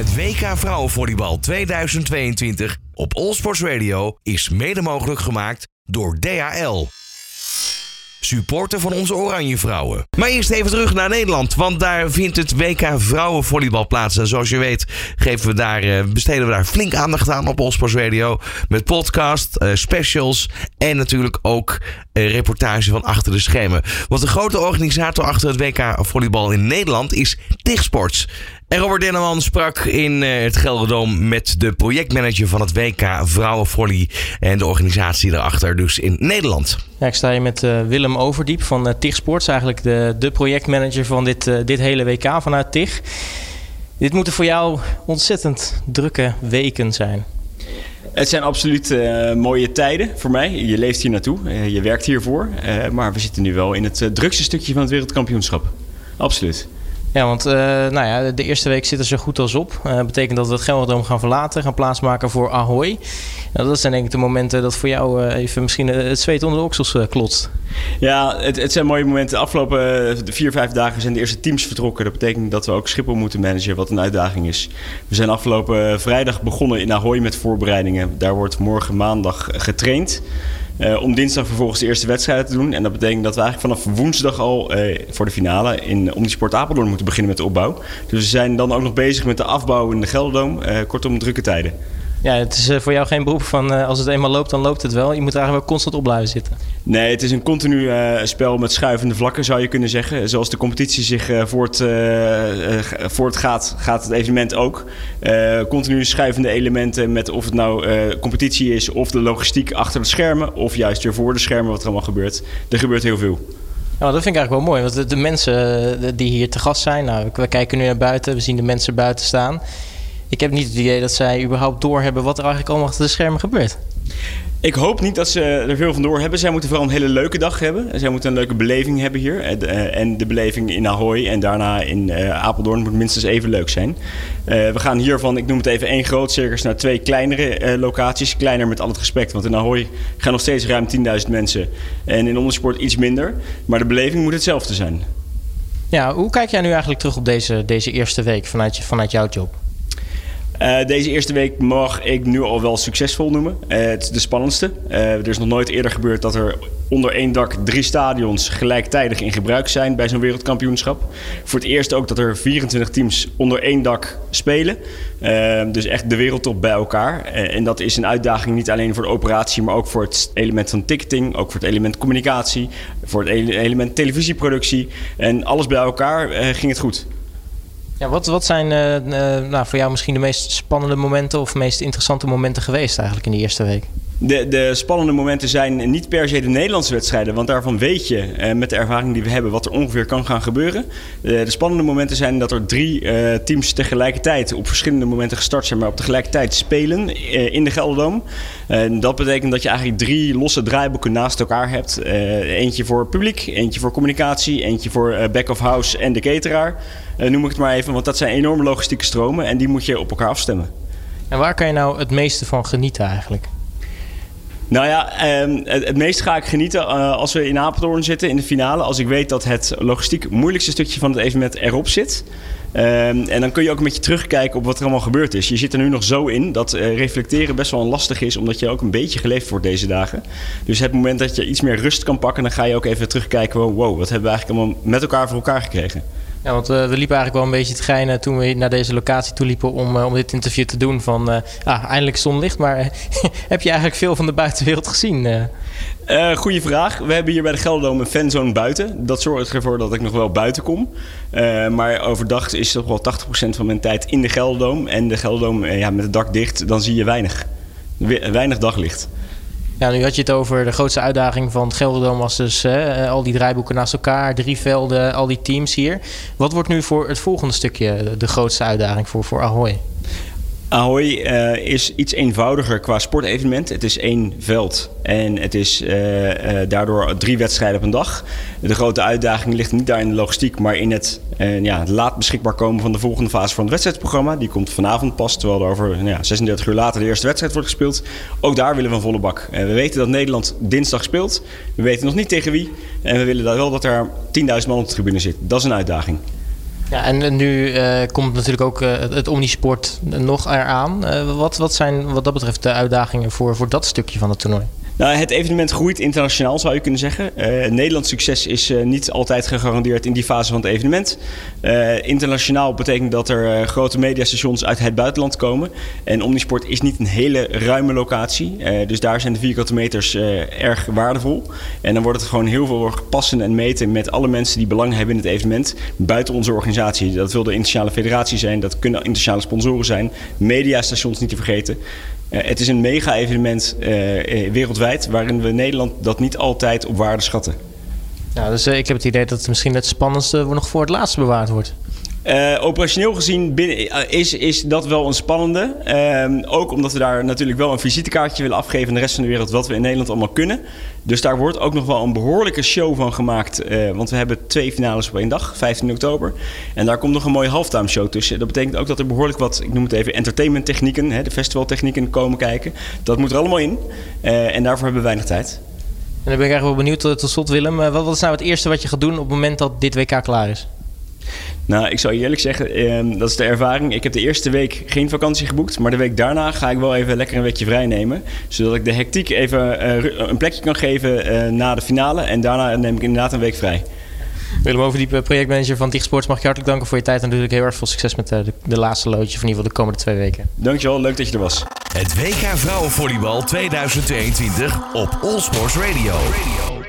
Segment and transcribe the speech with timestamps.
[0.00, 6.86] Het WK Vrouwenvolleybal 2022 op Allsports Radio is mede mogelijk gemaakt door DHL.
[8.20, 10.06] Supporter van onze Oranje Vrouwen.
[10.18, 14.16] Maar eerst even terug naar Nederland, want daar vindt het WK Vrouwenvolleybal plaats.
[14.16, 14.84] En zoals je weet
[15.16, 18.38] geven we daar, eh, besteden we daar flink aandacht aan op Allsports Radio.
[18.68, 20.48] Met podcast, eh, specials
[20.78, 21.78] en natuurlijk ook
[22.12, 23.82] uh, reportage van achter de schermen.
[24.08, 28.28] Want de grote organisator achter het WK Volleybal in Nederland is TIGSports.
[28.68, 34.08] En Robert Denneman sprak in het Gelderdoom met de projectmanager van het WK Vrouwenvolley
[34.38, 36.89] en de organisatie erachter, dus in Nederland.
[37.06, 41.04] Ik sta hier met uh, Willem Overdiep van uh, TIG Sports, eigenlijk de, de projectmanager
[41.04, 43.02] van dit, dit hele WK vanuit TIG.
[43.98, 47.24] Dit moeten voor jou ontzettend drukke weken zijn.
[48.12, 48.94] Het zijn absoluut
[49.36, 50.50] mooie tijden voor mij.
[50.50, 51.38] Je leeft hier naartoe,
[51.70, 52.48] je werkt hiervoor.
[52.92, 55.66] Maar we zitten nu wel in het drukste stukje van het wereldkampioenschap.
[56.16, 56.68] Absoluut.
[57.12, 59.80] Ja, want uh, nou ja, de eerste week zit er zo goed als op.
[59.82, 62.98] Dat uh, betekent dat we het Gelderdoom gaan verlaten, gaan plaatsmaken voor Ahoy.
[63.52, 66.42] Nou, dat zijn denk ik de momenten dat voor jou uh, even misschien het zweet
[66.42, 67.50] onder de oksels klotst.
[68.00, 69.36] Ja, het, het, zijn mooie momenten.
[69.36, 72.04] De afgelopen vier, vijf dagen zijn de eerste teams vertrokken.
[72.04, 74.68] Dat betekent dat we ook Schiphol moeten managen, wat een uitdaging is.
[75.08, 78.18] We zijn afgelopen vrijdag begonnen in Ahoy met voorbereidingen.
[78.18, 80.22] Daar wordt morgen maandag getraind.
[80.80, 82.72] Uh, om dinsdag vervolgens de eerste wedstrijd te doen.
[82.72, 86.54] En dat betekent dat we eigenlijk vanaf woensdag al uh, voor de finale in Omnisport
[86.54, 87.82] Apeldoorn moeten beginnen met de opbouw.
[88.06, 90.62] Dus we zijn dan ook nog bezig met de afbouw in de Gelderdoom.
[90.62, 91.72] Uh, kortom, drukke tijden.
[92.22, 94.92] Ja, het is voor jou geen beroep van als het eenmaal loopt, dan loopt het
[94.92, 95.12] wel.
[95.12, 96.56] Je moet er eigenlijk wel constant op blijven zitten.
[96.82, 100.28] Nee, het is een continu uh, spel met schuivende vlakken, zou je kunnen zeggen.
[100.28, 104.84] Zoals de competitie zich uh, voort, uh, voortgaat, gaat het evenement ook.
[105.68, 107.84] continu schuivende elementen met of het nou
[108.18, 110.54] competitie is of de logistiek achter de schermen...
[110.54, 112.42] of juist weer voor de schermen wat er allemaal gebeurt.
[112.68, 113.38] Er gebeurt heel veel.
[114.00, 114.82] Ja, dat vind ik eigenlijk wel mooi.
[114.82, 117.04] Want de, de mensen die hier te gast zijn...
[117.04, 119.60] Nou, we kijken nu naar buiten, we zien de mensen buiten staan...
[120.30, 123.10] Ik heb niet het idee dat zij überhaupt doorhebben wat er eigenlijk allemaal achter de
[123.10, 123.78] schermen gebeurt.
[124.60, 126.38] Ik hoop niet dat ze er veel van door hebben.
[126.38, 128.00] Zij moeten vooral een hele leuke dag hebben.
[128.00, 129.40] Zij moeten een leuke beleving hebben hier.
[129.90, 133.96] En de beleving in Ahoy en daarna in Apeldoorn moet minstens even leuk zijn.
[134.44, 138.36] We gaan hiervan, ik noem het even één groot circus, naar twee kleinere locaties.
[138.36, 140.86] Kleiner met al het respect, want in Ahoy gaan nog steeds ruim
[141.24, 141.68] 10.000 mensen.
[142.04, 143.34] En in ondersport iets minder.
[143.64, 145.02] Maar de beleving moet hetzelfde zijn.
[145.88, 149.28] Ja, hoe kijk jij nu eigenlijk terug op deze, deze eerste week vanuit, vanuit jouw
[149.28, 149.54] job?
[150.62, 153.56] Uh, deze eerste week mag ik nu al wel succesvol noemen.
[153.68, 154.70] Uh, het is de spannendste.
[154.90, 159.20] Uh, er is nog nooit eerder gebeurd dat er onder één dak drie stadions gelijktijdig
[159.20, 161.14] in gebruik zijn bij zo'n wereldkampioenschap.
[161.44, 164.76] Voor het eerst ook dat er 24 teams onder één dak spelen.
[165.72, 167.24] dus echt de wereldtop bij elkaar.
[167.24, 170.70] en dat is een uitdaging niet alleen voor de operatie, maar ook voor het element
[170.70, 172.68] van ticketing, ook voor het element communicatie,
[173.04, 174.88] voor het element televisieproductie.
[175.16, 177.06] En alles bij elkaar ging het goed.
[178.00, 181.54] Ja, wat, wat zijn uh, uh, nou, voor jou misschien de meest spannende momenten of
[181.54, 183.84] meest interessante momenten geweest eigenlijk in die eerste week?
[184.22, 188.32] De, de, spannende momenten zijn niet per se de Nederlandse wedstrijden, want daarvan weet je
[188.38, 190.84] uh, met de ervaring die we hebben wat er ongeveer kan gaan gebeuren.
[191.20, 193.02] de spannende momenten zijn dat er drie
[193.44, 197.08] teams tegelijkertijd op verschillende momenten gestart zijn, maar op tegelijkertijd spelen
[197.52, 198.22] in de Gelderdoom.
[199.00, 202.02] dat betekent dat je eigenlijk drie losse draaiboeken naast elkaar hebt.
[202.04, 206.76] eentje voor publiek, eentje voor communicatie, eentje voor back of house en de cateraar.
[207.16, 209.98] noem ik het maar even, want dat zijn enorme logistieke stromen en die moet je
[209.98, 210.70] op elkaar afstemmen.
[211.28, 213.46] En waar kan je nou het meeste van genieten eigenlijk?
[214.70, 218.36] Nou ja, het, het, meest ga ik genieten uh, als we in Apeldoorn zitten in
[218.36, 218.82] de finale.
[218.82, 222.24] Als ik weet dat het logistiek moeilijkste stukje van het evenement erop zit.
[222.72, 222.82] Um,
[223.28, 225.48] en dan kun je ook een beetje terugkijken op wat er allemaal gebeurd is.
[225.48, 228.58] Je zit er nu nog zo in dat uh, reflecteren best wel lastig is, omdat
[228.58, 230.22] je ook een beetje geleefd wordt deze dagen.
[230.64, 233.08] Dus het moment dat je iets meer rust kan pakken, dan ga je ook even
[233.08, 233.60] terugkijken.
[233.60, 236.02] Wow, wat hebben we eigenlijk allemaal met elkaar voor elkaar gekregen?
[236.44, 238.94] Ja, want uh, we liepen eigenlijk wel een beetje te geinen toen we naar deze
[238.94, 241.00] locatie toe liepen om, uh, om dit interview te doen.
[241.00, 242.76] Van, uh, ah, eindelijk zonlicht, maar
[243.48, 245.48] heb je eigenlijk veel van de buitenwereld gezien?
[246.34, 246.98] goeie vraag.
[246.98, 249.06] We hebben hier bij de Gelderdoom een fanzone buiten.
[249.06, 250.88] Dat zorgt ervoor dat ik nog wel buiten kom.
[251.70, 253.02] maar overdag is toch wel
[253.46, 254.86] 80% van mijn tijd in de Gelderdoom.
[254.86, 257.46] En de Gelderdoom ja, met het dak dicht, dan zie je weinig.
[258.32, 259.08] weinig daglicht.
[259.80, 263.08] Ja, nu had je het over de grootste uitdaging van het Gelderdoom was dus hè,
[263.08, 266.00] al die draaiboeken naast elkaar, drie velden, al die teams hier.
[266.36, 269.78] Wat wordt nu voor het volgende stukje de grootste uitdaging voor, voor Ahoy?
[270.70, 273.68] Ahoy uh, is iets eenvoudiger qua sportevenement.
[273.68, 278.24] Het is één veld en het is uh, uh, daardoor drie wedstrijden op een dag.
[278.60, 281.20] De grote uitdaging ligt niet daar in de logistiek, maar in het
[281.62, 284.36] ja, laat beschikbaar komen van de volgende fase van het wedstrijdprogramma.
[284.36, 287.52] Die komt vanavond pas, terwijl er over nou ja, 36 uur later de eerste wedstrijd
[287.52, 288.02] wordt gespeeld.
[288.40, 289.48] Ook daar willen we een volle bak.
[289.50, 291.42] we weten dat Nederland dinsdag speelt.
[291.74, 292.70] We weten nog niet tegen wie.
[293.02, 294.08] En we willen wel dat er
[294.62, 295.36] 10.000 man op de tribune zit.
[295.38, 296.18] Dat is een uitdaging.
[296.90, 301.04] Ja, en nu uh, komt natuurlijk ook uh, het Omnisport nog eraan.
[301.04, 304.38] Uh, wat, wat zijn wat dat betreft de uitdagingen voor, voor dat stukje van het
[304.38, 304.64] toernooi?
[305.00, 307.30] Nou, het evenement groeit internationaal, zou je kunnen zeggen.
[307.36, 311.18] Uh, Nederlands succes is uh, niet altijd gegarandeerd in die fase van het evenement.
[311.62, 315.70] Uh, internationaal betekent dat er grote mediastations uit het buitenland komen.
[316.04, 318.56] En Omnisport is niet een hele ruime locatie.
[318.86, 320.14] dus daar zijn de vierkante meters
[320.58, 321.42] erg waardevol.
[321.80, 324.94] En dan wordt het gewoon heel veel passen en meten met alle mensen die belang
[324.94, 325.74] hebben in het evenement.
[325.96, 327.12] Buiten onze organisatie.
[327.12, 330.10] Dat wil de internationale federatie zijn, dat kunnen internationale sponsoren zijn.
[330.36, 331.78] Mediastations niet te vergeten.
[332.30, 333.86] Uh, het is een mega-evenement uh,
[334.50, 337.54] wereldwijd waarin we Nederland dat niet altijd op waarde schatten.
[338.34, 341.20] Nou, dus ik heb het idee dat het misschien het spannendste nog voor het laatste
[341.20, 341.74] bewaard wordt.
[342.26, 345.76] Uh, operationeel gezien binnen, uh, is, is dat wel een spannende.
[345.86, 349.24] Uh, ook omdat we daar natuurlijk wel een visitekaartje willen afgeven aan de rest van
[349.24, 350.60] de wereld, wat we in Nederland allemaal kunnen.
[351.02, 353.70] Dus daar wordt ook nog wel een behoorlijke show van gemaakt.
[353.70, 356.32] Uh, want we hebben twee finales op één dag, 15 oktober.
[356.74, 358.38] En daar komt nog een mooie halftime show tussen.
[358.38, 361.30] Dat betekent ook dat er behoorlijk wat, ik noem het even, entertainment technieken, hè, de
[361.30, 362.72] festivaltechnieken komen kijken.
[363.02, 363.78] Dat moet er allemaal in.
[364.20, 365.60] en daarvoor hebben we weinig tijd.
[366.24, 367.76] En dan ben ik eigenlijk wel benieuwd tot slot, Willem.
[367.76, 369.94] wat, wat is nou het eerste wat je gaat doen op het moment dat dit
[369.94, 370.68] WK klaar is?
[371.70, 373.94] Nou, ik zou je eerlijk zeggen, eh, dat is de ervaring.
[373.94, 376.94] Ik heb de eerste week geen vakantie geboekt, maar de week daarna ga ik wel
[376.94, 378.22] even lekker een weekje vrij nemen.
[378.48, 382.22] Zodat ik de hectiek even uh, een plekje kan geven uh, na de finale.
[382.22, 383.82] En daarna neem ik inderdaad een week vrij.
[384.62, 387.22] Willem Overdiep, projectmanager van Sports, mag ik je hartelijk danken voor je tijd.
[387.22, 389.68] En natuurlijk heel erg veel succes met de, de laatste loodje, van in ieder geval
[389.68, 390.48] de komende twee weken.
[390.54, 391.64] Dankjewel, leuk dat je er was.
[391.92, 396.12] Het WK Vrouwenvolleybal 2022 op All Sports Radio.
[396.12, 396.79] Radio.